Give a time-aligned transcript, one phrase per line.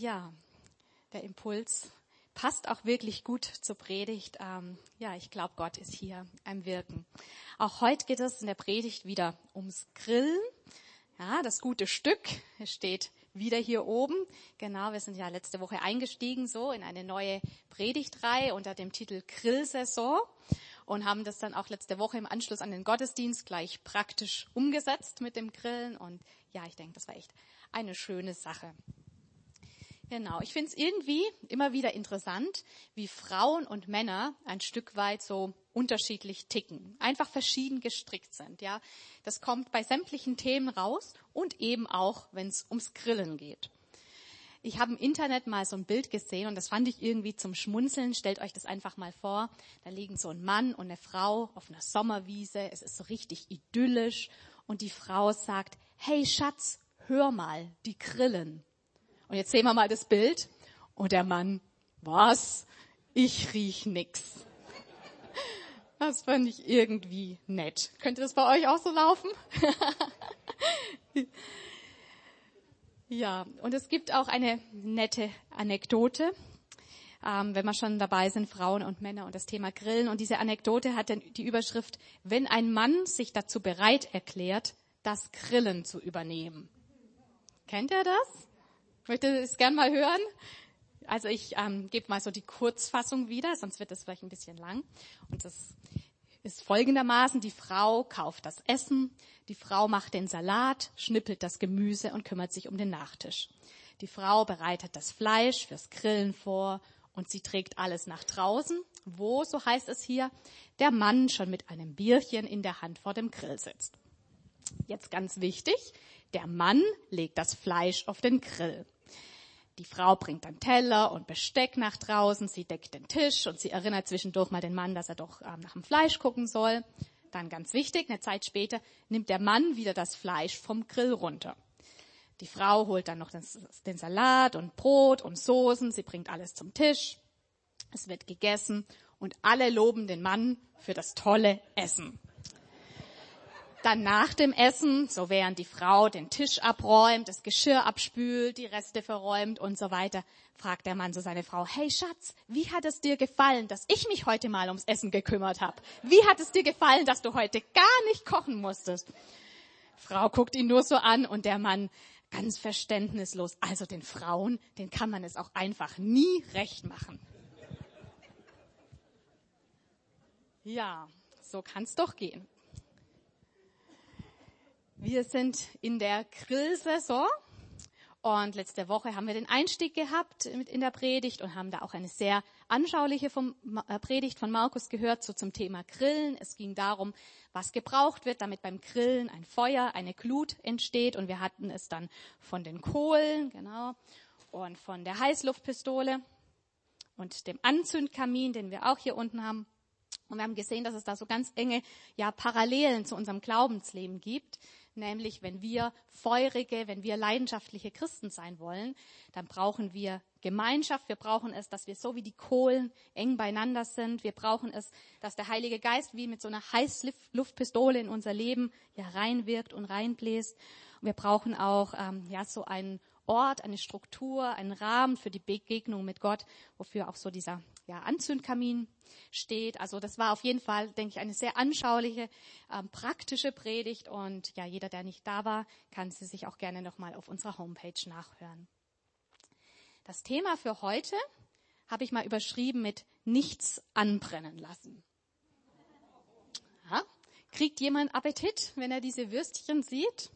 [0.00, 0.32] Ja,
[1.12, 1.90] der Impuls
[2.32, 4.38] passt auch wirklich gut zur Predigt.
[4.38, 7.04] Ähm, ja, ich glaube, Gott ist hier am Wirken.
[7.58, 10.38] Auch heute geht es in der Predigt wieder ums Grillen.
[11.18, 12.20] Ja, das gute Stück
[12.64, 14.14] steht wieder hier oben.
[14.58, 17.40] Genau, wir sind ja letzte Woche eingestiegen so in eine neue
[17.70, 20.20] Predigtreihe unter dem Titel Grillsaison
[20.86, 25.22] und haben das dann auch letzte Woche im Anschluss an den Gottesdienst gleich praktisch umgesetzt
[25.22, 25.96] mit dem Grillen.
[25.96, 26.20] Und
[26.52, 27.34] ja, ich denke, das war echt
[27.72, 28.72] eine schöne Sache.
[30.10, 35.22] Genau, ich finde es irgendwie immer wieder interessant, wie Frauen und Männer ein Stück weit
[35.22, 38.62] so unterschiedlich ticken, einfach verschieden gestrickt sind.
[38.62, 38.80] Ja,
[39.24, 43.70] das kommt bei sämtlichen Themen raus und eben auch, wenn es ums Grillen geht.
[44.62, 47.54] Ich habe im Internet mal so ein Bild gesehen und das fand ich irgendwie zum
[47.54, 48.14] Schmunzeln.
[48.14, 49.50] Stellt euch das einfach mal vor.
[49.84, 52.72] Da liegen so ein Mann und eine Frau auf einer Sommerwiese.
[52.72, 54.30] Es ist so richtig idyllisch
[54.66, 58.64] und die Frau sagt, hey Schatz, hör mal, die grillen.
[59.28, 60.48] Und jetzt sehen wir mal das Bild.
[60.94, 61.60] Und der Mann,
[62.02, 62.66] was?
[63.14, 64.46] Ich riech nix.
[65.98, 67.90] Das fand ich irgendwie nett.
[68.00, 69.30] Könnte das bei euch auch so laufen?
[73.08, 76.32] ja, und es gibt auch eine nette Anekdote,
[77.26, 80.06] ähm, wenn wir schon dabei sind, Frauen und Männer und das Thema Grillen.
[80.06, 85.32] Und diese Anekdote hat dann die Überschrift, wenn ein Mann sich dazu bereit erklärt, das
[85.32, 86.68] Grillen zu übernehmen.
[87.66, 88.47] Kennt ihr das?
[89.08, 90.20] Ich möchte es gern mal hören.
[91.06, 94.58] Also ich ähm, gebe mal so die Kurzfassung wieder, sonst wird es vielleicht ein bisschen
[94.58, 94.84] lang.
[95.30, 95.70] Und das
[96.42, 99.10] ist folgendermaßen, die Frau kauft das Essen,
[99.48, 103.48] die Frau macht den Salat, schnippelt das Gemüse und kümmert sich um den Nachtisch.
[104.02, 106.82] Die Frau bereitet das Fleisch fürs Grillen vor
[107.14, 110.30] und sie trägt alles nach draußen, wo, so heißt es hier,
[110.80, 113.96] der Mann schon mit einem Bierchen in der Hand vor dem Grill sitzt.
[114.86, 115.94] Jetzt ganz wichtig,
[116.34, 118.84] der Mann legt das Fleisch auf den Grill.
[119.78, 123.70] Die Frau bringt dann Teller und Besteck nach draußen, sie deckt den Tisch und sie
[123.70, 126.82] erinnert zwischendurch mal den Mann, dass er doch ähm, nach dem Fleisch gucken soll.
[127.30, 131.56] Dann ganz wichtig, eine Zeit später nimmt der Mann wieder das Fleisch vom Grill runter.
[132.40, 136.54] Die Frau holt dann noch das, den Salat und Brot und Soßen, sie bringt alles
[136.54, 137.18] zum Tisch.
[137.92, 138.84] Es wird gegessen
[139.20, 142.18] und alle loben den Mann für das tolle Essen.
[143.82, 148.66] Dann nach dem Essen, so während die Frau den Tisch abräumt, das Geschirr abspült, die
[148.66, 150.24] Reste verräumt und so weiter,
[150.56, 154.08] fragt der Mann so seine Frau, hey Schatz, wie hat es dir gefallen, dass ich
[154.08, 155.76] mich heute mal ums Essen gekümmert habe?
[156.02, 159.12] Wie hat es dir gefallen, dass du heute gar nicht kochen musstest?
[159.96, 161.88] Frau guckt ihn nur so an und der Mann
[162.30, 163.56] ganz verständnislos.
[163.60, 167.20] Also den Frauen, den kann man es auch einfach nie recht machen.
[170.64, 171.08] Ja,
[171.42, 172.46] so kann's doch gehen.
[175.00, 177.28] Wir sind in der Grillsaison
[178.20, 181.94] und letzte Woche haben wir den Einstieg gehabt in der Predigt und haben da auch
[181.94, 183.54] eine sehr anschauliche vom,
[183.86, 186.36] äh, Predigt von Markus gehört so zum Thema Grillen.
[186.40, 187.14] Es ging darum,
[187.52, 191.88] was gebraucht wird, damit beim Grillen ein Feuer, eine Glut entsteht und wir hatten es
[191.88, 192.08] dann
[192.40, 193.94] von den Kohlen, genau,
[194.50, 196.20] und von der Heißluftpistole
[197.16, 199.64] und dem Anzündkamin, den wir auch hier unten haben.
[200.28, 201.82] Und wir haben gesehen, dass es da so ganz enge
[202.16, 204.58] ja, Parallelen zu unserem Glaubensleben gibt
[204.98, 208.94] nämlich wenn wir feurige, wenn wir leidenschaftliche Christen sein wollen,
[209.32, 211.08] dann brauchen wir Gemeinschaft.
[211.08, 214.24] Wir brauchen es, dass wir so wie die Kohlen eng beieinander sind.
[214.24, 218.70] Wir brauchen es, dass der Heilige Geist wie mit so einer Heißluftpistole in unser Leben
[218.94, 220.56] ja reinwirkt und reinbläst.
[221.00, 225.38] Und wir brauchen auch ähm, ja so einen Ort, eine Struktur, einen Rahmen für die
[225.38, 226.46] Begegnung mit Gott,
[226.78, 228.88] wofür auch so dieser ja, Anzündkamin
[229.30, 229.80] steht.
[229.80, 232.28] Also das war auf jeden Fall, denke ich, eine sehr anschauliche,
[232.72, 234.08] ähm, praktische Predigt.
[234.08, 237.58] Und ja, jeder, der nicht da war, kann sie sich auch gerne nochmal auf unserer
[237.58, 238.68] Homepage nachhören.
[240.04, 241.16] Das Thema für heute
[241.88, 245.02] habe ich mal überschrieben mit nichts anbrennen lassen.
[246.90, 247.02] Ja,
[247.52, 250.30] kriegt jemand Appetit, wenn er diese Würstchen sieht?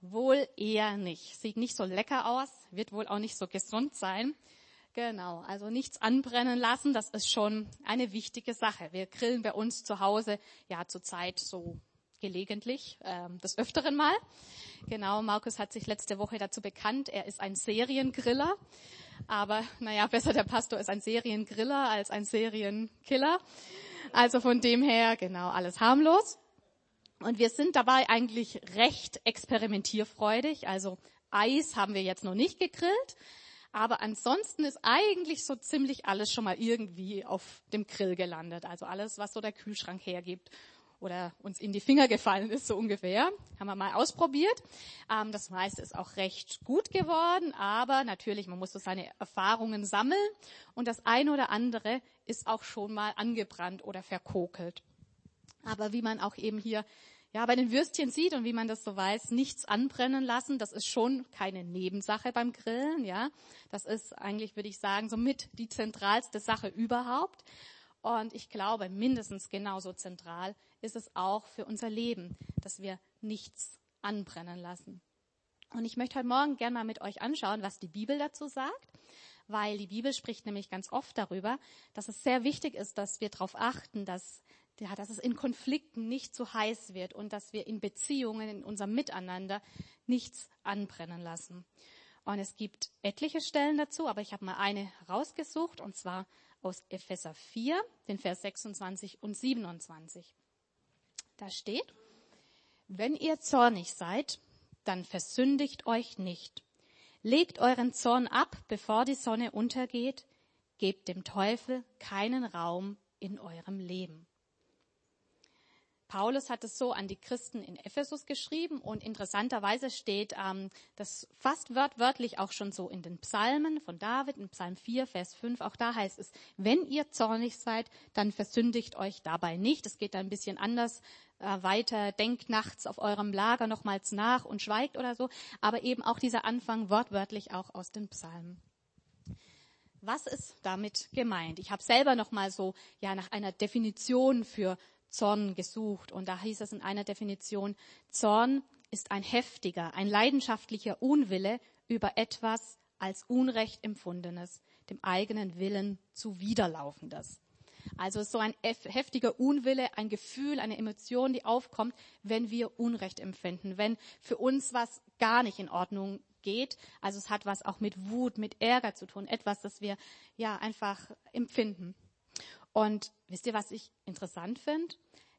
[0.00, 1.40] Wohl eher nicht.
[1.40, 4.34] Sieht nicht so lecker aus, wird wohl auch nicht so gesund sein.
[4.94, 8.88] Genau, also nichts anbrennen lassen, das ist schon eine wichtige Sache.
[8.92, 10.38] Wir grillen bei uns zu Hause
[10.68, 11.78] ja zurzeit so
[12.20, 14.14] gelegentlich, ähm, des Öfteren mal.
[14.88, 18.56] Genau, Markus hat sich letzte Woche dazu bekannt, er ist ein Seriengriller.
[19.28, 23.38] Aber naja, besser der Pastor ist ein Seriengriller als ein Serienkiller.
[24.12, 26.38] Also von dem her, genau, alles harmlos.
[27.20, 30.68] Und wir sind dabei eigentlich recht experimentierfreudig.
[30.68, 30.98] Also
[31.30, 33.16] Eis haben wir jetzt noch nicht gegrillt.
[33.72, 38.64] Aber ansonsten ist eigentlich so ziemlich alles schon mal irgendwie auf dem Grill gelandet.
[38.64, 40.50] Also alles, was so der Kühlschrank hergibt.
[40.98, 43.30] oder uns in die Finger gefallen ist, so ungefähr.
[43.60, 44.62] Haben wir mal ausprobiert.
[45.10, 49.84] Ähm, das meiste ist auch recht gut geworden, aber natürlich, man muss so seine Erfahrungen
[49.84, 50.28] sammeln
[50.74, 54.82] und das eine oder andere ist auch schon mal angebrannt oder verkokelt.
[55.64, 56.84] Aber wie man auch eben hier
[57.32, 60.72] ja, bei den Würstchen sieht und wie man das so weiß, nichts anbrennen lassen, das
[60.72, 63.28] ist schon keine Nebensache beim Grillen, ja.
[63.70, 67.44] Das ist eigentlich, würde ich sagen, somit die zentralste Sache überhaupt.
[68.00, 73.78] Und ich glaube, mindestens genauso zentral ist es auch für unser Leben, dass wir nichts
[74.00, 75.00] anbrennen lassen.
[75.74, 78.92] Und ich möchte heute Morgen gerne mal mit euch anschauen, was die Bibel dazu sagt,
[79.48, 81.58] weil die Bibel spricht nämlich ganz oft darüber,
[81.92, 84.42] dass es sehr wichtig ist, dass wir darauf achten, dass,
[84.80, 88.64] ja, dass es in Konflikten nicht zu heiß wird und dass wir in Beziehungen, in
[88.64, 89.62] unserem Miteinander
[90.06, 91.64] nichts anbrennen lassen.
[92.24, 96.26] Und es gibt etliche Stellen dazu, aber ich habe mal eine rausgesucht, und zwar
[96.60, 100.34] aus Epheser 4, den Vers 26 und 27.
[101.36, 101.94] Da steht,
[102.88, 104.40] wenn ihr zornig seid,
[104.84, 106.64] dann versündigt euch nicht.
[107.22, 110.26] Legt euren Zorn ab, bevor die Sonne untergeht.
[110.78, 114.26] Gebt dem Teufel keinen Raum in eurem Leben.
[116.08, 121.26] Paulus hat es so an die Christen in Ephesus geschrieben und interessanterweise steht ähm, das
[121.38, 125.60] fast wörtlich auch schon so in den Psalmen von David, in Psalm 4, Vers 5.
[125.60, 129.84] Auch da heißt es, wenn ihr zornig seid, dann versündigt euch dabei nicht.
[129.86, 131.00] Es geht da ein bisschen anders
[131.40, 135.28] äh, weiter, denkt nachts auf eurem Lager nochmals nach und schweigt oder so.
[135.60, 138.60] Aber eben auch dieser Anfang wortwörtlich auch aus den Psalmen.
[140.02, 141.58] Was ist damit gemeint?
[141.58, 144.78] Ich habe selber noch mal so ja nach einer Definition für
[145.10, 146.12] Zorn gesucht.
[146.12, 147.76] Und da hieß es in einer Definition,
[148.10, 155.98] Zorn ist ein heftiger, ein leidenschaftlicher Unwille über etwas als Unrecht empfundenes, dem eigenen Willen
[156.12, 157.40] zuwiderlaufendes.
[157.96, 163.78] Also so ein heftiger Unwille, ein Gefühl, eine Emotion, die aufkommt, wenn wir Unrecht empfinden,
[163.78, 166.76] wenn für uns was gar nicht in Ordnung geht.
[167.00, 169.96] Also es hat was auch mit Wut, mit Ärger zu tun, etwas, das wir
[170.36, 171.94] ja einfach empfinden.
[172.76, 174.94] Und wisst ihr, was ich interessant finde?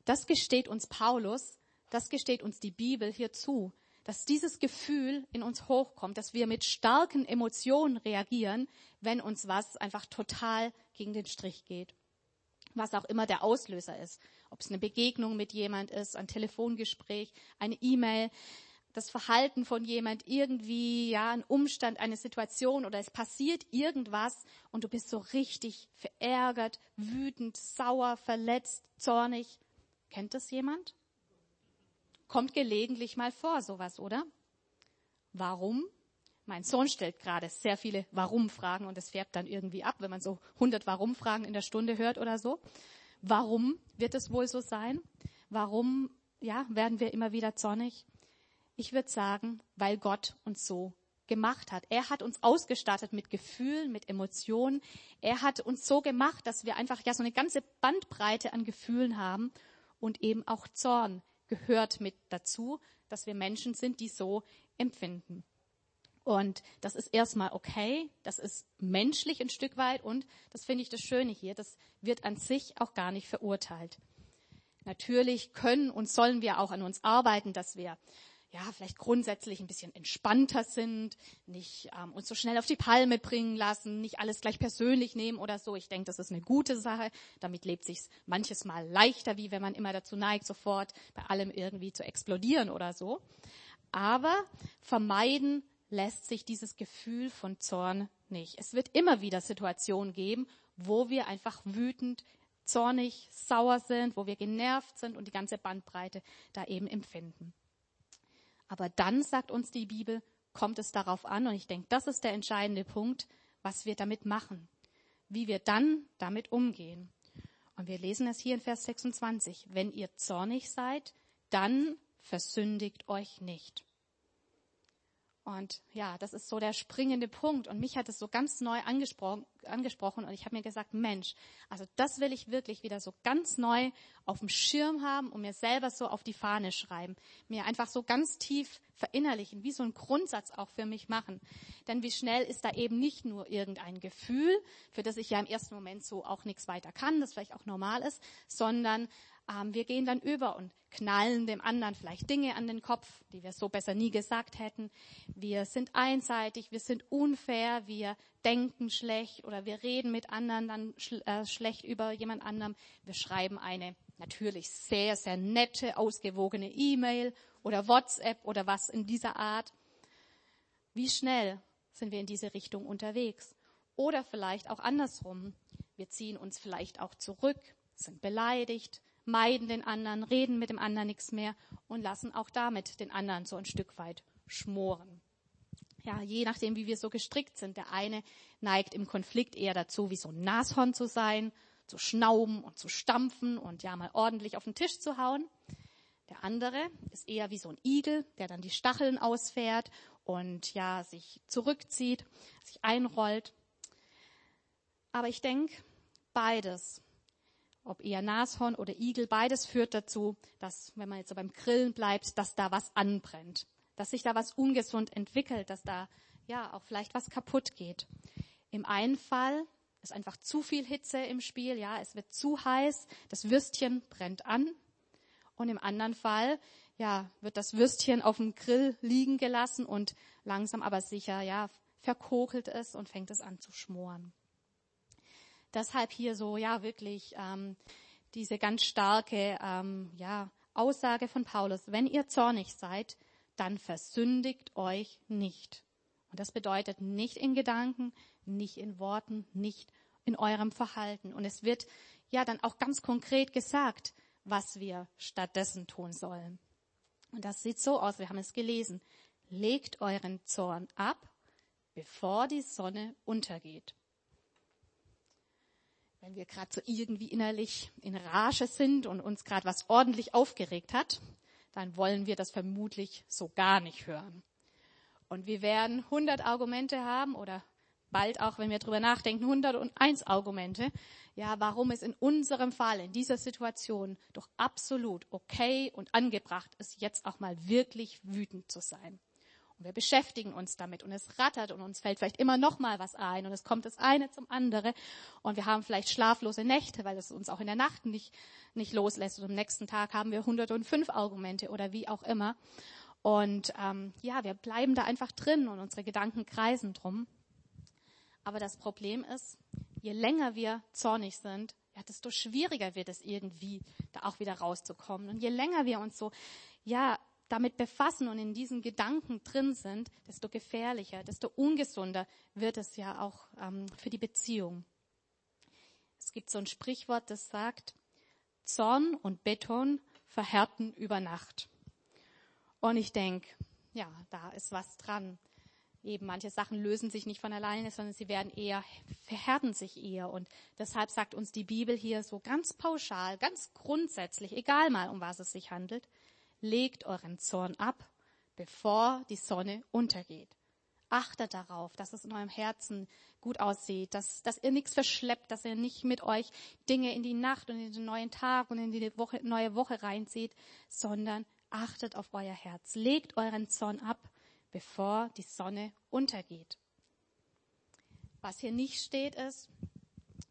[0.05, 1.59] Das gesteht uns Paulus,
[1.91, 3.71] das gesteht uns die Bibel hier zu,
[4.05, 8.67] dass dieses Gefühl in uns hochkommt, dass wir mit starken Emotionen reagieren,
[9.01, 11.93] wenn uns was einfach total gegen den Strich geht.
[12.73, 14.19] Was auch immer der Auslöser ist.
[14.49, 18.31] Ob es eine Begegnung mit jemand ist, ein Telefongespräch, eine E-Mail,
[18.97, 24.83] das Verhalten von jemand irgendwie, ja, ein Umstand, eine Situation oder es passiert irgendwas und
[24.83, 29.59] du bist so richtig verärgert, wütend, sauer, verletzt, zornig.
[30.09, 30.95] Kennt das jemand?
[32.27, 34.25] Kommt gelegentlich mal vor, sowas, oder?
[35.31, 35.85] Warum?
[36.47, 40.21] Mein Sohn stellt gerade sehr viele Warum-Fragen und es färbt dann irgendwie ab, wenn man
[40.21, 42.59] so 100 Warum-Fragen in der Stunde hört oder so.
[43.21, 44.99] Warum wird es wohl so sein?
[45.51, 46.09] Warum,
[46.41, 48.07] ja, werden wir immer wieder zornig?
[48.79, 50.93] Ich würde sagen, weil Gott uns so
[51.25, 51.83] gemacht hat.
[51.89, 54.81] Er hat uns ausgestattet mit Gefühlen, mit Emotionen.
[55.19, 59.17] Er hat uns so gemacht, dass wir einfach ja so eine ganze Bandbreite an Gefühlen
[59.17, 59.51] haben
[59.99, 62.79] und eben auch Zorn gehört mit dazu,
[63.09, 64.43] dass wir Menschen sind, die so
[64.77, 65.43] empfinden.
[66.23, 70.89] Und das ist erstmal okay, das ist menschlich ein Stück weit und das finde ich
[70.89, 73.97] das Schöne hier, das wird an sich auch gar nicht verurteilt.
[74.83, 77.97] Natürlich können und sollen wir auch an uns arbeiten, dass wir
[78.51, 83.17] ja, vielleicht grundsätzlich ein bisschen entspannter sind, nicht ähm, uns so schnell auf die Palme
[83.19, 85.75] bringen lassen, nicht alles gleich persönlich nehmen oder so.
[85.75, 87.11] Ich denke, das ist eine gute Sache.
[87.39, 91.51] Damit lebt sich manches Mal leichter, wie wenn man immer dazu neigt, sofort bei allem
[91.51, 93.21] irgendwie zu explodieren oder so.
[93.91, 94.35] Aber
[94.81, 98.55] vermeiden lässt sich dieses Gefühl von Zorn nicht.
[98.59, 102.25] Es wird immer wieder Situationen geben, wo wir einfach wütend,
[102.63, 106.21] zornig, sauer sind, wo wir genervt sind und die ganze Bandbreite
[106.53, 107.53] da eben empfinden.
[108.67, 110.21] Aber dann, sagt uns die Bibel,
[110.53, 113.27] kommt es darauf an, und ich denke, das ist der entscheidende Punkt,
[113.61, 114.67] was wir damit machen,
[115.29, 117.09] wie wir dann damit umgehen.
[117.75, 119.67] Und wir lesen es hier in Vers 26.
[119.69, 121.13] Wenn ihr zornig seid,
[121.49, 123.86] dann versündigt euch nicht.
[125.47, 127.69] Und ja, das ist so der springende Punkt.
[127.69, 131.35] Und mich hat es so ganz neu angesprochen, angesprochen und ich habe mir gesagt, Mensch,
[131.69, 133.91] also das will ich wirklich wieder so ganz neu
[134.25, 137.15] auf dem Schirm haben und mir selber so auf die Fahne schreiben.
[137.47, 141.39] Mir einfach so ganz tief verinnerlichen, wie so ein Grundsatz auch für mich machen.
[141.87, 144.51] Denn wie schnell ist da eben nicht nur irgendein Gefühl,
[144.91, 147.65] für das ich ja im ersten Moment so auch nichts weiter kann, das vielleicht auch
[147.65, 149.07] normal ist, sondern
[149.49, 153.43] ähm, wir gehen dann über und knallen dem anderen vielleicht Dinge an den Kopf, die
[153.43, 154.89] wir so besser nie gesagt hätten.
[155.35, 160.93] Wir sind einseitig, wir sind unfair, wir denken schlecht oder wir reden mit anderen dann
[160.97, 162.75] schl äh, schlecht über jemand anderem.
[163.03, 169.35] Wir schreiben eine natürlich sehr, sehr nette, ausgewogene E-Mail oder WhatsApp oder was in dieser
[169.35, 169.73] Art.
[170.93, 171.61] Wie schnell
[171.91, 173.55] sind wir in diese Richtung unterwegs?
[173.95, 175.53] Oder vielleicht auch andersrum.
[175.95, 177.57] Wir ziehen uns vielleicht auch zurück,
[177.95, 181.55] sind beleidigt, meiden den anderen, reden mit dem anderen nichts mehr
[181.87, 185.21] und lassen auch damit den anderen so ein Stück weit schmoren.
[186.03, 187.75] Ja, je nachdem, wie wir so gestrickt sind.
[187.75, 188.23] Der eine
[188.61, 191.51] neigt im Konflikt eher dazu, wie so ein Nashorn zu sein,
[191.85, 195.49] zu schnauben und zu stampfen und ja mal ordentlich auf den Tisch zu hauen.
[196.29, 199.89] Der andere ist eher wie so ein Igel, der dann die Stacheln ausfährt
[200.23, 202.25] und ja sich zurückzieht,
[202.63, 203.53] sich einrollt.
[205.11, 205.73] Aber ich denke,
[206.33, 207.01] beides,
[207.87, 211.93] ob eher Nashorn oder Igel, beides führt dazu, dass, wenn man jetzt so beim Grillen
[211.93, 216.09] bleibt, dass da was anbrennt, dass sich da was ungesund entwickelt, dass da
[216.45, 218.07] ja auch vielleicht was kaputt geht.
[218.71, 219.65] Im einen Fall
[220.01, 224.45] ist einfach zu viel Hitze im Spiel, ja, es wird zu heiß, das Würstchen brennt
[224.45, 224.69] an.
[225.55, 226.59] Und im anderen Fall,
[226.97, 232.67] ja, wird das Würstchen auf dem Grill liegen gelassen und langsam aber sicher, ja, verkokelt
[232.67, 234.33] es und fängt es an zu schmoren.
[235.73, 237.75] Deshalb hier so, ja, wirklich ähm,
[238.33, 243.17] diese ganz starke, ähm, ja, Aussage von Paulus: Wenn ihr zornig seid,
[243.55, 245.83] dann versündigt euch nicht.
[246.31, 248.13] Und das bedeutet nicht in Gedanken,
[248.45, 249.91] nicht in Worten, nicht
[250.25, 251.33] in eurem Verhalten.
[251.33, 251.87] Und es wird
[252.29, 256.59] ja dann auch ganz konkret gesagt, was wir stattdessen tun sollen.
[257.31, 259.01] Und das sieht so aus, wir haben es gelesen.
[259.49, 261.29] Legt euren Zorn ab,
[261.93, 263.95] bevor die Sonne untergeht.
[266.21, 270.93] Wenn wir gerade so irgendwie innerlich in Rage sind und uns gerade was ordentlich aufgeregt
[270.93, 271.21] hat,
[271.73, 274.43] dann wollen wir das vermutlich so gar nicht hören.
[275.29, 277.63] Und wir werden 100 Argumente haben oder
[278.09, 280.91] bald auch, wenn wir drüber nachdenken, 101 Argumente,
[281.35, 287.01] ja, warum es in unserem Fall, in dieser Situation doch absolut okay und angebracht ist,
[287.01, 289.19] jetzt auch mal wirklich wütend zu sein.
[289.77, 292.97] Und wir beschäftigen uns damit und es rattert und uns fällt vielleicht immer noch mal
[292.97, 294.93] was ein und es kommt das eine zum andere
[295.43, 298.33] und wir haben vielleicht schlaflose Nächte, weil es uns auch in der Nacht nicht,
[298.73, 302.55] nicht loslässt und am nächsten Tag haben wir 105 Argumente oder wie auch immer.
[303.21, 307.27] Und ähm, ja, wir bleiben da einfach drin und unsere Gedanken kreisen drum.
[308.43, 309.57] Aber das Problem ist,
[310.01, 313.81] je länger wir zornig sind, ja, desto schwieriger wird es irgendwie,
[314.13, 315.29] da auch wieder rauszukommen.
[315.29, 316.31] Und je länger wir uns so,
[316.83, 322.95] ja, damit befassen und in diesen Gedanken drin sind, desto gefährlicher, desto ungesunder wird es
[322.95, 324.83] ja auch ähm, für die Beziehung.
[326.19, 327.93] Es gibt so ein Sprichwort, das sagt,
[328.63, 331.69] Zorn und Beton verhärten über Nacht.
[332.81, 333.47] Und ich denke,
[333.93, 335.39] ja, da ist was dran
[336.07, 338.83] eben manche Sachen lösen sich nicht von alleine, sondern sie werden eher,
[339.23, 340.31] verhärten sich eher.
[340.31, 340.47] Und
[340.79, 345.39] deshalb sagt uns die Bibel hier so ganz pauschal, ganz grundsätzlich, egal mal um was
[345.39, 346.07] es sich handelt,
[346.61, 348.09] legt euren Zorn ab,
[348.55, 350.49] bevor die Sonne untergeht.
[351.09, 353.07] Achtet darauf, dass es in eurem Herzen
[353.39, 356.51] gut aussieht, dass, dass ihr nichts verschleppt, dass ihr nicht mit euch
[356.89, 360.03] Dinge in die Nacht und in den neuen Tag und in die Woche, neue Woche
[360.03, 360.53] reinzieht,
[360.89, 362.95] sondern achtet auf euer Herz.
[362.95, 364.19] Legt euren Zorn ab,
[364.71, 366.77] bevor die Sonne untergeht.
[368.41, 369.69] Was hier nicht steht ist,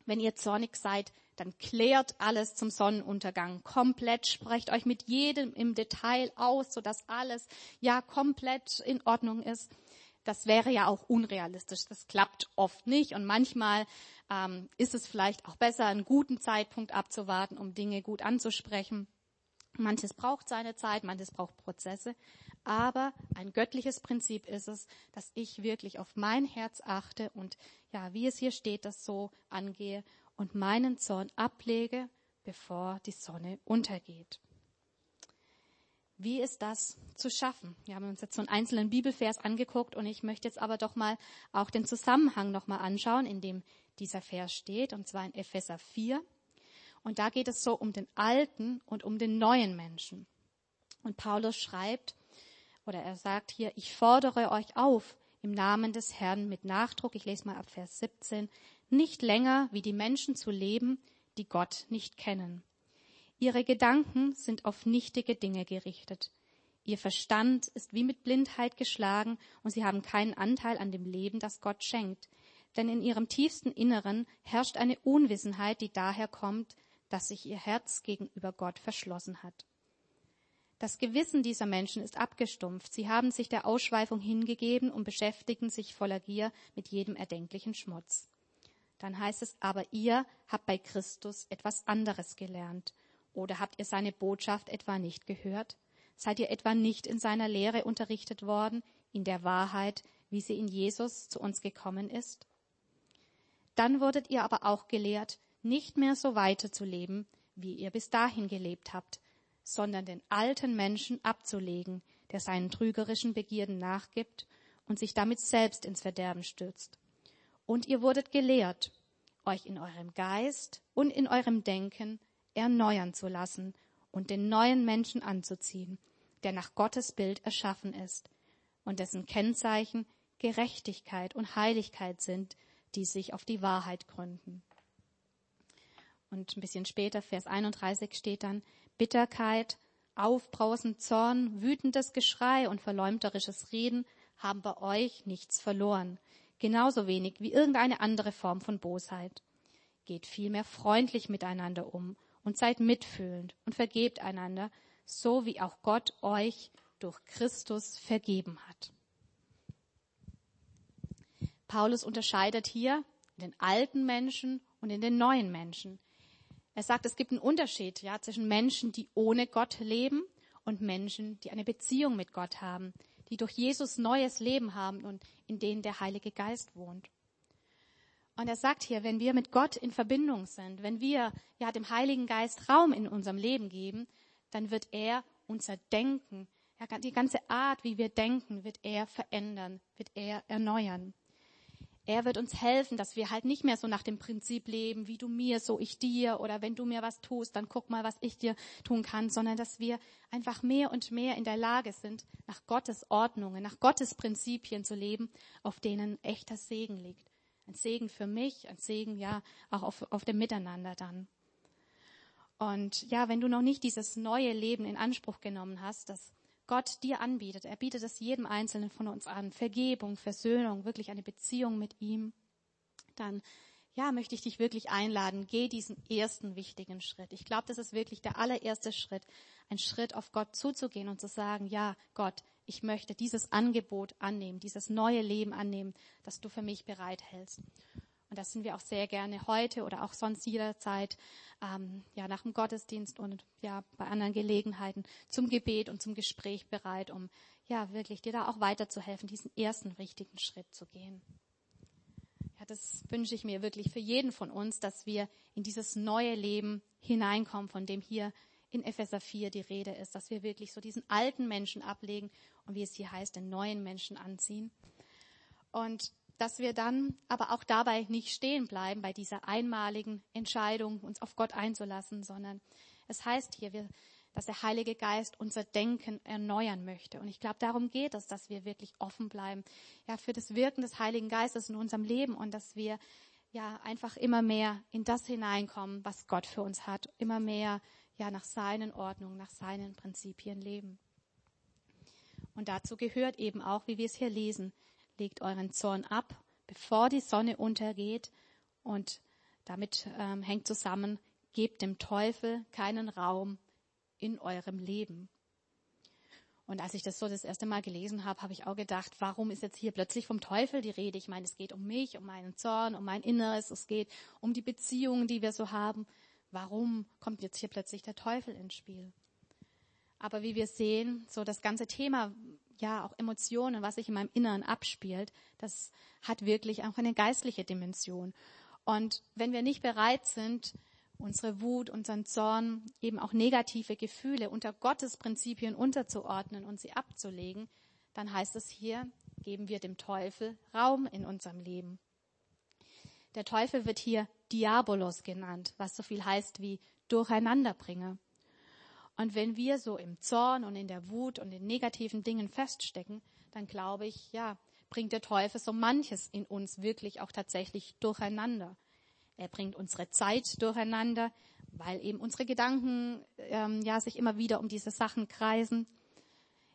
[0.07, 5.75] wenn ihr zornig seid, dann klärt alles zum Sonnenuntergang komplett, sprecht euch mit jedem im
[5.75, 7.47] Detail aus, sodass alles
[7.81, 9.71] ja komplett in Ordnung ist.
[10.25, 11.85] Das wäre ja auch unrealistisch.
[11.89, 13.87] Das klappt oft nicht und manchmal
[14.29, 19.07] ähm, ist es vielleicht auch besser, einen guten Zeitpunkt abzuwarten, um Dinge gut anzusprechen.
[19.79, 22.17] Manches braucht seine Zeit, manches braucht Prozesse.
[22.65, 27.57] Aber ein göttliches Prinzip ist es, dass ich wirklich auf mein Herz achte und
[27.93, 30.03] ja, wie es hier steht, das so angehe
[30.37, 32.09] und meinen Zorn ablege,
[32.45, 34.41] bevor die Sonne untergeht.
[36.19, 37.77] Wie ist das zu schaffen?
[37.85, 40.97] Wir haben uns jetzt so einen einzelnen Bibelvers angeguckt und ich möchte jetzt aber doch
[40.97, 41.19] mal
[41.53, 43.63] auch den Zusammenhang nochmal anschauen, in dem
[43.99, 46.23] dieser Vers steht, und zwar in Epheser 4.
[47.03, 50.27] Und da geht es so um den alten und um den neuen Menschen.
[51.03, 52.17] Und Paulus schreibt,
[52.87, 57.25] oder er sagt hier, ich fordere euch auf, im Namen des Herrn mit Nachdruck, ich
[57.25, 58.49] lese mal ab Vers 17,
[58.91, 60.99] nicht länger wie die Menschen zu leben,
[61.39, 62.63] die Gott nicht kennen.
[63.39, 66.31] Ihre Gedanken sind auf nichtige Dinge gerichtet.
[66.85, 71.41] Ihr Verstand ist wie mit Blindheit geschlagen und sie haben keinen Anteil an dem Leben,
[71.41, 72.29] das Gott schenkt.
[72.77, 76.77] Denn in ihrem tiefsten Inneren herrscht eine Unwissenheit, die daher kommt,
[77.09, 79.67] dass sich ihr Herz gegenüber Gott verschlossen hat.
[80.79, 82.93] Das Gewissen dieser Menschen ist abgestumpft.
[82.93, 88.29] Sie haben sich der Ausschweifung hingegeben und beschäftigen sich voller Gier mit jedem erdenklichen Schmutz.
[88.99, 92.95] Dann heißt es, aber ihr habt bei Christus etwas anderes gelernt.
[93.35, 95.77] Oder habt ihr seine Botschaft etwa nicht gehört?
[96.17, 100.69] Seid ihr etwa nicht in seiner Lehre unterrichtet worden, in der Wahrheit, wie sie in
[100.69, 102.47] Jesus zu uns gekommen ist?
[103.75, 108.95] Dann wurdet ihr aber auch gelehrt, nicht mehr so weiterzuleben, wie ihr bis dahin gelebt
[108.95, 109.21] habt,
[109.65, 114.47] sondern den alten Menschen abzulegen, der seinen trügerischen Begierden nachgibt
[114.87, 116.99] und sich damit selbst ins Verderben stürzt.
[117.67, 118.93] Und ihr wurdet gelehrt,
[119.45, 122.21] euch in eurem Geist und in eurem Denken
[122.55, 123.75] erneuern zu lassen
[124.11, 125.99] und den neuen Menschen anzuziehen,
[126.43, 128.31] der nach Gottes Bild erschaffen ist
[128.85, 130.07] und dessen Kennzeichen
[130.39, 132.57] Gerechtigkeit und Heiligkeit sind,
[132.95, 134.63] die sich auf die Wahrheit gründen.
[136.31, 138.63] Und ein bisschen später, Vers 31 steht dann,
[138.99, 139.79] Bitterkeit,
[140.15, 144.07] Aufbrausen, Zorn, wütendes Geschrei und verleumderisches Reden
[144.39, 146.19] haben bei euch nichts verloren,
[146.59, 149.43] genauso wenig wie irgendeine andere Form von Bosheit.
[150.05, 154.71] Geht vielmehr freundlich miteinander um und seid mitfühlend und vergebt einander,
[155.05, 158.93] so wie auch Gott euch durch Christus vergeben hat.
[161.69, 163.05] Paulus unterscheidet hier
[163.37, 165.99] den alten Menschen und in den neuen Menschen.
[166.75, 170.25] Er sagt, es gibt einen Unterschied ja, zwischen Menschen, die ohne Gott leben
[170.65, 172.93] und Menschen, die eine Beziehung mit Gott haben,
[173.31, 177.09] die durch Jesus neues Leben haben und in denen der Heilige Geist wohnt.
[178.37, 181.89] Und er sagt hier, wenn wir mit Gott in Verbindung sind, wenn wir ja dem
[181.89, 184.07] Heiligen Geist Raum in unserem Leben geben,
[184.51, 186.47] dann wird er unser Denken,
[186.79, 191.15] ja, die ganze Art, wie wir denken, wird er verändern, wird er erneuern.
[192.07, 195.19] Er wird uns helfen, dass wir halt nicht mehr so nach dem Prinzip leben, wie
[195.19, 198.17] du mir, so ich dir, oder wenn du mir was tust, dann guck mal, was
[198.21, 199.99] ich dir tun kann, sondern dass wir
[200.31, 204.95] einfach mehr und mehr in der Lage sind, nach Gottes Ordnungen, nach Gottes Prinzipien zu
[204.95, 205.31] leben,
[205.65, 207.29] auf denen echter Segen liegt.
[207.67, 211.27] Ein Segen für mich, ein Segen, ja, auch auf, auf dem Miteinander dann.
[212.59, 216.36] Und ja, wenn du noch nicht dieses neue Leben in Anspruch genommen hast, das
[216.67, 217.65] Gott dir anbietet.
[217.65, 219.53] Er bietet es jedem Einzelnen von uns an.
[219.53, 222.33] Vergebung, Versöhnung, wirklich eine Beziehung mit ihm.
[223.15, 223.43] Dann,
[223.95, 225.47] ja, möchte ich dich wirklich einladen.
[225.47, 227.33] Geh diesen ersten wichtigen Schritt.
[227.33, 229.23] Ich glaube, das ist wirklich der allererste Schritt.
[229.69, 234.61] Ein Schritt auf Gott zuzugehen und zu sagen, ja, Gott, ich möchte dieses Angebot annehmen,
[234.61, 237.61] dieses neue Leben annehmen, das du für mich bereithältst.
[238.29, 241.17] Und das sind wir auch sehr gerne heute oder auch sonst jederzeit,
[241.63, 246.67] ähm, ja, nach dem Gottesdienst und ja, bei anderen Gelegenheiten zum Gebet und zum Gespräch
[246.69, 247.31] bereit, um
[247.69, 251.23] ja, wirklich dir da auch weiterzuhelfen, diesen ersten richtigen Schritt zu gehen.
[252.59, 256.35] Ja, das wünsche ich mir wirklich für jeden von uns, dass wir in dieses neue
[256.35, 258.33] Leben hineinkommen, von dem hier
[258.71, 262.31] in Epheser 4 die Rede ist, dass wir wirklich so diesen alten Menschen ablegen
[262.67, 264.71] und wie es hier heißt, den neuen Menschen anziehen.
[265.71, 271.23] Und dass wir dann aber auch dabei nicht stehen bleiben bei dieser einmaligen Entscheidung, uns
[271.23, 272.61] auf Gott einzulassen, sondern
[273.09, 273.89] es heißt hier,
[274.35, 277.21] dass der Heilige Geist unser Denken erneuern möchte.
[277.21, 279.65] Und ich glaube, darum geht es, dass wir wirklich offen bleiben,
[280.07, 282.99] ja, für das Wirken des Heiligen Geistes in unserem Leben und dass wir
[283.53, 287.81] ja einfach immer mehr in das hineinkommen, was Gott für uns hat, immer mehr
[288.19, 290.99] ja nach seinen Ordnungen, nach seinen Prinzipien leben.
[292.55, 294.73] Und dazu gehört eben auch, wie wir es hier lesen,
[295.19, 296.35] legt euren Zorn ab,
[296.67, 298.31] bevor die Sonne untergeht.
[298.83, 299.21] Und
[299.65, 301.19] damit ähm, hängt zusammen,
[301.53, 303.59] gebt dem Teufel keinen Raum
[304.19, 305.29] in eurem Leben.
[306.67, 309.51] Und als ich das so das erste Mal gelesen habe, habe ich auch gedacht, warum
[309.51, 311.17] ist jetzt hier plötzlich vom Teufel die Rede?
[311.17, 314.09] Ich meine, es geht um mich, um meinen Zorn, um mein Inneres, es geht
[314.41, 316.07] um die Beziehungen, die wir so haben.
[316.51, 319.13] Warum kommt jetzt hier plötzlich der Teufel ins Spiel?
[320.19, 322.33] Aber wie wir sehen, so das ganze Thema,
[322.81, 325.91] ja, auch Emotionen, was sich in meinem Inneren abspielt, das
[326.23, 328.35] hat wirklich auch eine geistliche Dimension.
[328.85, 330.75] Und wenn wir nicht bereit sind,
[331.19, 337.69] unsere Wut, unseren Zorn, eben auch negative Gefühle unter Gottes Prinzipien unterzuordnen und sie abzulegen,
[338.15, 339.07] dann heißt es hier,
[339.43, 341.99] geben wir dem Teufel Raum in unserem Leben.
[343.35, 348.17] Der Teufel wird hier Diabolos genannt, was so viel heißt wie Durcheinanderbringer.
[349.17, 353.23] Und wenn wir so im Zorn und in der Wut und in negativen Dingen feststecken,
[353.53, 354.59] dann glaube ich, ja,
[354.91, 358.77] bringt der Teufel so manches in uns wirklich auch tatsächlich durcheinander.
[359.37, 361.33] Er bringt unsere Zeit durcheinander,
[361.73, 365.87] weil eben unsere Gedanken ähm, ja sich immer wieder um diese Sachen kreisen.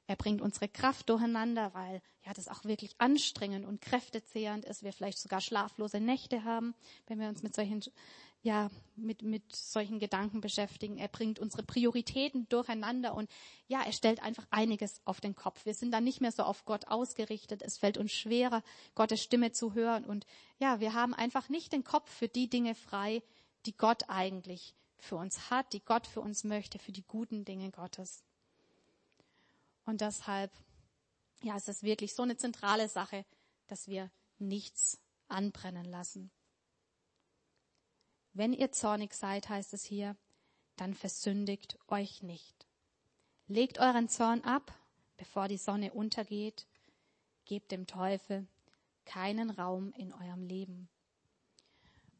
[0.07, 4.83] Er bringt unsere Kraft durcheinander, weil ja das auch wirklich anstrengend und kräftezehrend ist.
[4.83, 6.75] Wir vielleicht sogar schlaflose Nächte haben,
[7.07, 7.81] wenn wir uns mit solchen
[8.43, 10.97] ja, mit, mit solchen Gedanken beschäftigen.
[10.97, 13.29] Er bringt unsere Prioritäten durcheinander und
[13.67, 15.65] ja, er stellt einfach einiges auf den Kopf.
[15.65, 17.61] Wir sind dann nicht mehr so auf Gott ausgerichtet.
[17.61, 18.63] Es fällt uns schwerer,
[18.95, 20.25] Gottes Stimme zu hören und
[20.59, 23.21] ja, wir haben einfach nicht den Kopf für die Dinge frei,
[23.65, 27.71] die Gott eigentlich für uns hat, die Gott für uns möchte, für die guten Dinge
[27.71, 28.23] Gottes.
[29.85, 30.51] Und deshalb,
[31.43, 33.25] ja, es ist wirklich so eine zentrale Sache,
[33.67, 36.31] dass wir nichts anbrennen lassen.
[38.33, 40.15] Wenn ihr zornig seid, heißt es hier,
[40.77, 42.65] dann versündigt euch nicht.
[43.47, 44.73] Legt euren Zorn ab,
[45.17, 46.67] bevor die Sonne untergeht.
[47.45, 48.47] Gebt dem Teufel
[49.05, 50.87] keinen Raum in eurem Leben.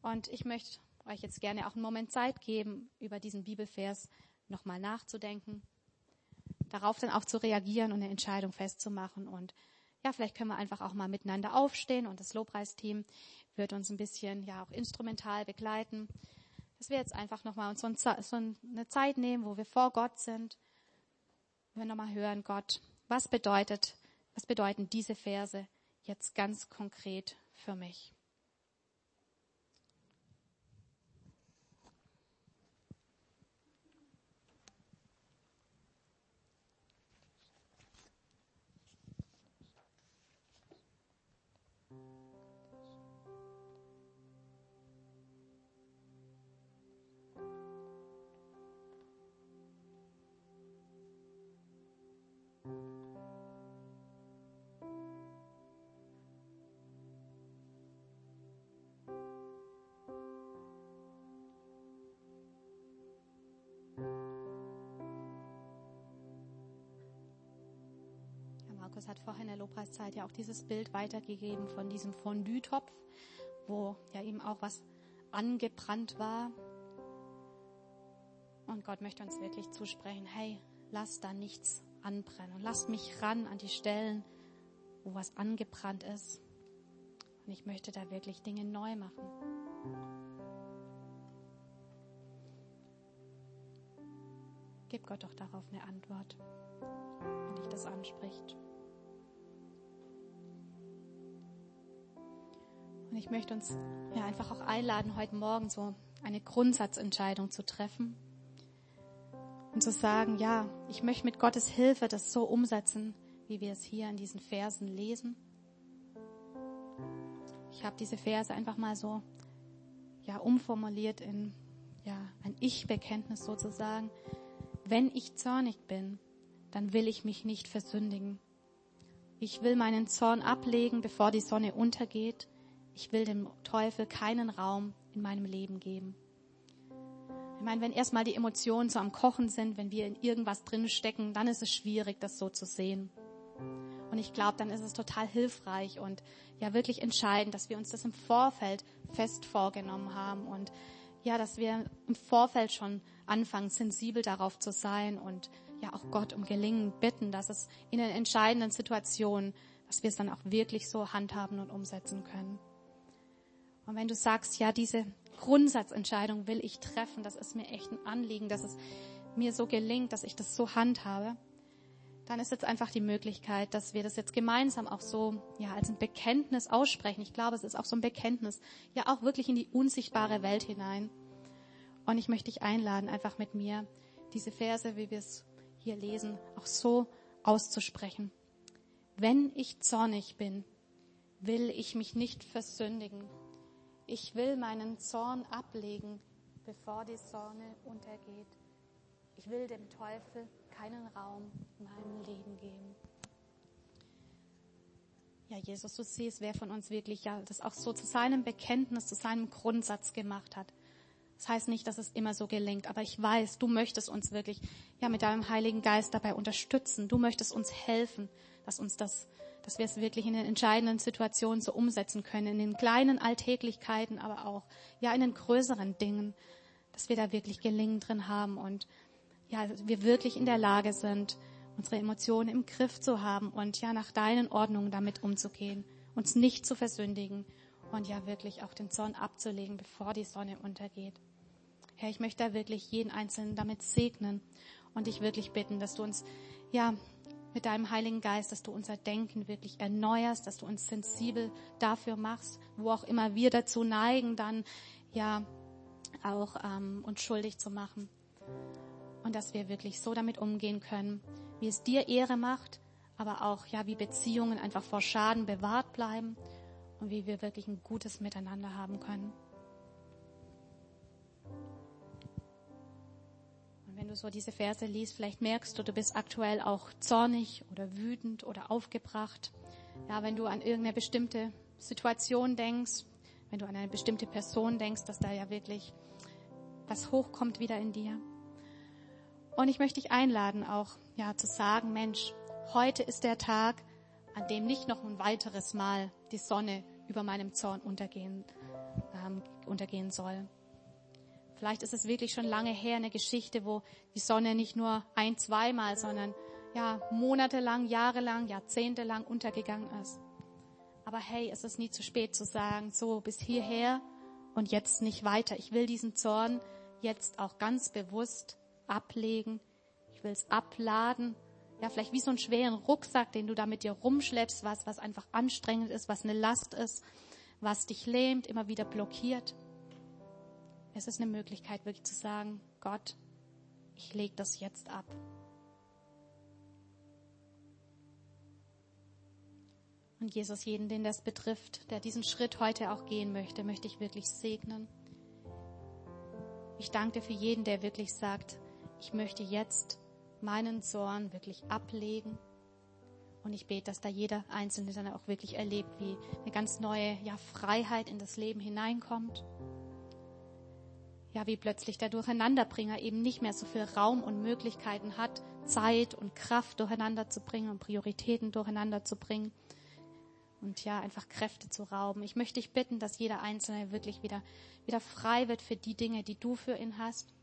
[0.02, 4.08] Und ich möchte euch jetzt gerne auch einen Moment Zeit geben, über diesen Bibelvers
[4.48, 5.62] nochmal nachzudenken,
[6.68, 9.28] darauf dann auch zu reagieren und eine Entscheidung festzumachen.
[9.28, 9.54] Und
[10.04, 13.04] ja, vielleicht können wir einfach auch mal miteinander aufstehen und das Lobpreisteam
[13.56, 16.08] wird uns ein bisschen ja auch instrumental begleiten.
[16.78, 20.58] Dass wir jetzt einfach nochmal uns so eine Zeit nehmen, wo wir vor Gott sind.
[21.74, 23.94] Wir nochmal hören, Gott, was bedeutet,
[24.34, 25.66] was bedeuten diese Verse
[26.02, 28.12] jetzt ganz konkret für mich?
[69.02, 72.92] Markus hat vorher in der Lobpreiszeit ja auch dieses Bild weitergegeben von diesem Fondue-Topf,
[73.66, 74.82] wo ja eben auch was
[75.32, 76.52] angebrannt war.
[78.66, 80.60] Und Gott möchte uns wirklich zusprechen, hey,
[80.92, 82.60] lass da nichts anbrennen.
[82.62, 84.24] Lass mich ran an die Stellen,
[85.04, 86.40] wo was angebrannt ist.
[87.46, 89.24] Und ich möchte da wirklich Dinge neu machen.
[94.90, 96.36] Gib Gott doch darauf eine Antwort,
[97.46, 98.56] wenn dich das anspricht.
[103.12, 103.76] Und ich möchte uns
[104.14, 108.16] ja einfach auch einladen, heute Morgen so eine Grundsatzentscheidung zu treffen
[109.74, 113.14] und zu sagen, ja, ich möchte mit Gottes Hilfe das so umsetzen,
[113.48, 115.36] wie wir es hier in diesen Versen lesen.
[117.70, 119.20] Ich habe diese Verse einfach mal so
[120.22, 121.52] ja umformuliert in
[122.04, 124.10] ja ein Ich-Bekenntnis sozusagen.
[124.86, 126.18] Wenn ich zornig bin,
[126.70, 128.38] dann will ich mich nicht versündigen.
[129.38, 132.48] Ich will meinen Zorn ablegen, bevor die Sonne untergeht
[132.94, 136.14] ich will dem Teufel keinen Raum in meinem Leben geben.
[137.58, 140.88] Ich meine, wenn erstmal die Emotionen so am Kochen sind, wenn wir in irgendwas drin
[140.88, 143.10] stecken, dann ist es schwierig, das so zu sehen.
[144.10, 146.22] Und ich glaube, dann ist es total hilfreich und
[146.58, 150.72] ja wirklich entscheidend, dass wir uns das im Vorfeld fest vorgenommen haben und
[151.22, 155.50] ja, dass wir im Vorfeld schon anfangen, sensibel darauf zu sein und
[155.80, 159.54] ja auch Gott um Gelingen bitten, dass es in den entscheidenden Situationen,
[159.86, 162.58] dass wir es dann auch wirklich so handhaben und umsetzen können.
[163.86, 165.06] Und wenn du sagst, ja, diese
[165.38, 168.76] Grundsatzentscheidung will ich treffen, das ist mir echt ein Anliegen, dass es
[169.34, 171.36] mir so gelingt, dass ich das so handhabe,
[172.26, 175.88] dann ist jetzt einfach die Möglichkeit, dass wir das jetzt gemeinsam auch so, ja, als
[175.88, 177.22] ein Bekenntnis aussprechen.
[177.22, 178.60] Ich glaube, es ist auch so ein Bekenntnis,
[178.94, 181.10] ja, auch wirklich in die unsichtbare Welt hinein.
[182.06, 183.86] Und ich möchte dich einladen, einfach mit mir
[184.32, 185.44] diese Verse, wie wir es
[185.78, 187.08] hier lesen, auch so
[187.42, 188.30] auszusprechen.
[189.16, 190.64] Wenn ich zornig bin,
[191.40, 193.24] will ich mich nicht versündigen
[194.12, 196.20] ich will meinen Zorn ablegen,
[196.66, 198.46] bevor die Sonne untergeht.
[199.38, 200.46] Ich will dem Teufel
[200.76, 202.94] keinen Raum in meinem Leben geben.
[205.48, 209.06] Ja, Jesus, du siehst, wer von uns wirklich ja das auch so zu seinem Bekenntnis,
[209.06, 210.74] zu seinem Grundsatz gemacht hat.
[211.38, 214.60] Das heißt nicht, dass es immer so gelingt, aber ich weiß, du möchtest uns wirklich
[215.00, 217.08] ja mit deinem Heiligen Geist dabei unterstützen.
[217.08, 218.28] Du möchtest uns helfen,
[218.66, 219.26] dass uns das
[219.62, 224.18] dass wir es wirklich in den entscheidenden Situationen so umsetzen können, in den kleinen Alltäglichkeiten,
[224.18, 224.64] aber auch
[225.00, 226.34] ja in den größeren Dingen,
[226.92, 228.86] dass wir da wirklich Gelingen drin haben und
[229.48, 231.36] ja, wir wirklich in der Lage sind,
[231.76, 236.66] unsere Emotionen im Griff zu haben und ja nach deinen Ordnungen damit umzugehen, uns nicht
[236.66, 237.44] zu versündigen
[237.92, 241.14] und ja wirklich auch den Zorn abzulegen, bevor die Sonne untergeht.
[241.96, 244.40] Herr, ich möchte da wirklich jeden Einzelnen damit segnen
[244.94, 246.24] und dich wirklich bitten, dass du uns
[246.72, 246.94] ja
[247.54, 252.16] mit deinem Heiligen Geist, dass du unser Denken wirklich erneuerst, dass du uns sensibel dafür
[252.16, 254.64] machst, wo auch immer wir dazu neigen, dann
[255.12, 255.44] ja
[256.22, 258.08] auch ähm, uns schuldig zu machen.
[259.24, 261.20] Und dass wir wirklich so damit umgehen können,
[261.60, 262.80] wie es dir Ehre macht,
[263.16, 266.36] aber auch ja, wie Beziehungen einfach vor Schaden bewahrt bleiben
[267.00, 269.32] und wie wir wirklich ein gutes Miteinander haben können.
[274.12, 278.44] Du so diese Verse liest, vielleicht merkst du, du bist aktuell auch zornig oder wütend
[278.44, 279.52] oder aufgebracht.
[280.08, 283.04] Ja, wenn du an irgendeine bestimmte Situation denkst,
[283.50, 285.94] wenn du an eine bestimmte Person denkst, dass da ja wirklich
[286.88, 288.20] was hochkommt wieder in dir.
[289.56, 292.34] Und ich möchte dich einladen, auch ja zu sagen, Mensch,
[292.74, 293.82] heute ist der Tag,
[294.34, 298.44] an dem nicht noch ein weiteres Mal die Sonne über meinem Zorn untergehen,
[299.24, 300.48] ähm, untergehen soll.
[301.62, 303.82] Vielleicht ist es wirklich schon lange her eine Geschichte, wo
[304.16, 306.34] die Sonne nicht nur ein, zweimal, sondern
[306.74, 310.18] ja, monatelang, jahrelang, jahrzehntelang untergegangen ist.
[311.04, 314.00] Aber hey, es ist nie zu spät zu sagen, so bis hierher
[314.56, 315.56] und jetzt nicht weiter.
[315.56, 316.60] Ich will diesen Zorn
[317.00, 319.60] jetzt auch ganz bewusst ablegen.
[320.16, 321.36] Ich will es abladen.
[321.80, 324.98] Ja, vielleicht wie so einen schweren Rucksack, den du da mit dir rumschleppst, was, was
[324.98, 327.04] einfach anstrengend ist, was eine Last ist,
[327.60, 329.54] was dich lähmt, immer wieder blockiert.
[330.94, 333.16] Es ist eine Möglichkeit, wirklich zu sagen, Gott,
[333.96, 335.06] ich lege das jetzt ab.
[340.20, 343.98] Und Jesus, jeden, den das betrifft, der diesen Schritt heute auch gehen möchte, möchte ich
[343.98, 344.86] wirklich segnen.
[346.78, 348.58] Ich danke dir für jeden, der wirklich sagt,
[349.00, 349.98] ich möchte jetzt
[350.40, 352.38] meinen Zorn wirklich ablegen.
[353.42, 357.18] Und ich bete, dass da jeder Einzelne dann auch wirklich erlebt, wie eine ganz neue
[357.24, 359.42] ja, Freiheit in das Leben hineinkommt.
[361.32, 366.14] Ja, wie plötzlich der Durcheinanderbringer eben nicht mehr so viel Raum und Möglichkeiten hat, Zeit
[366.14, 369.52] und Kraft durcheinander zu bringen und Prioritäten durcheinander zu bringen,
[370.62, 372.22] und ja, einfach Kräfte zu rauben.
[372.22, 374.42] Ich möchte dich bitten, dass jeder Einzelne wirklich wieder,
[374.86, 377.34] wieder frei wird für die Dinge, die du für ihn hast.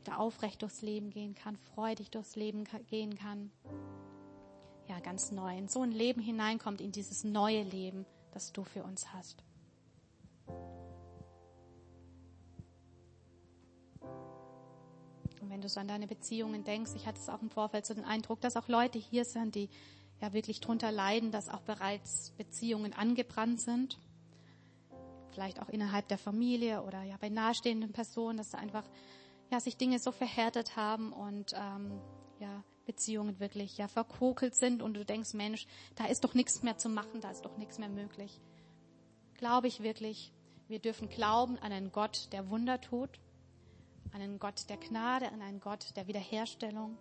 [0.00, 3.52] Wieder aufrecht durchs Leben gehen kann, freudig durchs Leben gehen kann.
[4.88, 8.82] Ja, ganz neu in so ein Leben hineinkommt, in dieses neue Leben, das du für
[8.82, 9.44] uns hast.
[15.50, 18.04] Wenn du so an deine Beziehungen denkst, ich hatte es auch im Vorfeld so den
[18.04, 19.68] Eindruck, dass auch Leute hier sind, die
[20.20, 23.98] ja wirklich drunter leiden, dass auch bereits Beziehungen angebrannt sind.
[25.32, 28.84] Vielleicht auch innerhalb der Familie oder ja bei nahestehenden Personen, dass da einfach
[29.50, 32.00] ja sich Dinge so verhärtet haben und ähm,
[32.38, 36.76] ja Beziehungen wirklich ja verkokelt sind und du denkst, Mensch, da ist doch nichts mehr
[36.76, 38.40] zu machen, da ist doch nichts mehr möglich.
[39.34, 40.32] Glaube ich wirklich,
[40.68, 43.20] wir dürfen glauben an einen Gott, der Wunder tut,
[44.12, 46.96] einen Gott der Gnade, an einen Gott der Wiederherstellung.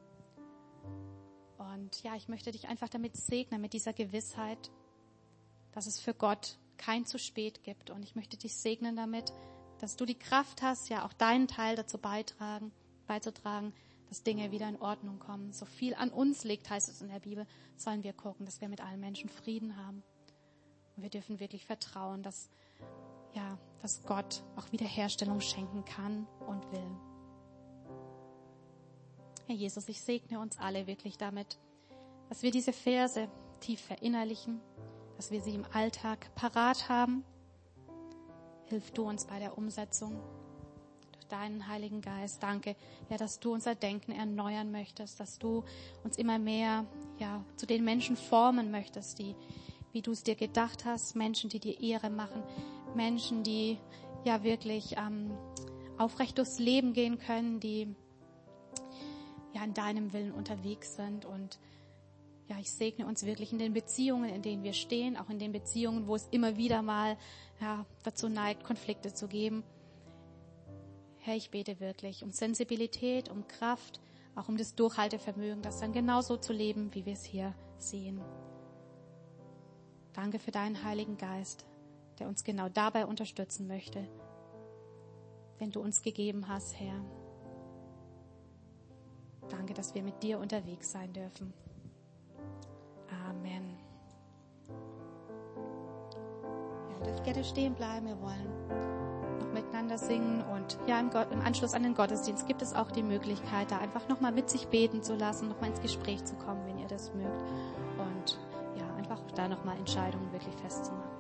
[1.58, 4.72] Und ja, ich möchte dich einfach damit segnen, mit dieser Gewissheit,
[5.72, 7.90] dass es für Gott kein zu spät gibt.
[7.90, 9.34] Und ich möchte dich segnen damit,
[9.80, 12.72] dass du die Kraft hast, ja auch deinen Teil dazu beitragen,
[13.08, 13.74] beizutragen,
[14.08, 15.54] dass Dinge wieder in Ordnung kommen.
[15.54, 18.70] So viel an uns liegt, heißt es in der Bibel, sollen wir gucken, dass wir
[18.70, 20.04] mit allen Menschen Frieden haben.
[20.96, 22.50] Und wir dürfen wirklich vertrauen, dass,
[23.34, 26.92] ja, dass Gott auch Wiederherstellung schenken kann und will.
[29.48, 31.58] Herr Jesus, ich segne uns alle wirklich damit,
[32.30, 33.28] dass wir diese Verse
[33.60, 34.62] tief verinnerlichen,
[35.18, 37.24] dass wir sie im Alltag parat haben.
[38.66, 40.20] Hilf du uns bei der Umsetzung
[41.12, 42.44] durch deinen Heiligen Geist.
[42.44, 42.76] Danke,
[43.10, 45.64] ja, dass du unser Denken erneuern möchtest, dass du
[46.04, 46.86] uns immer mehr,
[47.18, 49.36] ja, zu den Menschen formen möchtest, die,
[49.92, 52.44] wie du es dir gedacht hast, Menschen, die dir Ehre machen,
[52.96, 53.78] Menschen, die,
[54.24, 55.32] ja, wirklich, ähm,
[55.98, 57.94] aufrecht durchs Leben gehen können, die
[59.54, 61.26] ja in deinem Willen unterwegs sind.
[61.26, 61.60] Und
[62.48, 65.52] ja, ich segne uns wirklich in den Beziehungen, in denen wir stehen, auch in den
[65.52, 67.18] Beziehungen, wo es immer wieder mal
[67.60, 69.64] ja, dazu neigt, Konflikte zu geben.
[71.18, 74.00] Herr, ich bete wirklich um Sensibilität, um Kraft,
[74.36, 78.22] auch um das Durchhaltevermögen, das dann genauso zu leben, wie wir es hier sehen.
[80.14, 81.66] Danke für deinen Heiligen Geist,
[82.20, 84.08] der uns genau dabei unterstützen möchte,
[85.60, 87.02] den du uns gegeben hast, Herr.
[89.50, 91.54] Danke, dass wir mit dir unterwegs sein dürfen.
[93.28, 93.78] Amen.
[96.92, 98.08] Ja, dürft gerne stehen bleiben.
[98.08, 102.74] Wir wollen noch miteinander singen und ja, im, im Anschluss an den Gottesdienst gibt es
[102.74, 106.36] auch die Möglichkeit, da einfach nochmal mit sich beten zu lassen, nochmal ins Gespräch zu
[106.36, 107.42] kommen, wenn ihr das mögt
[107.98, 108.40] und
[108.78, 111.19] ja, einfach da nochmal Entscheidungen wirklich festzumachen.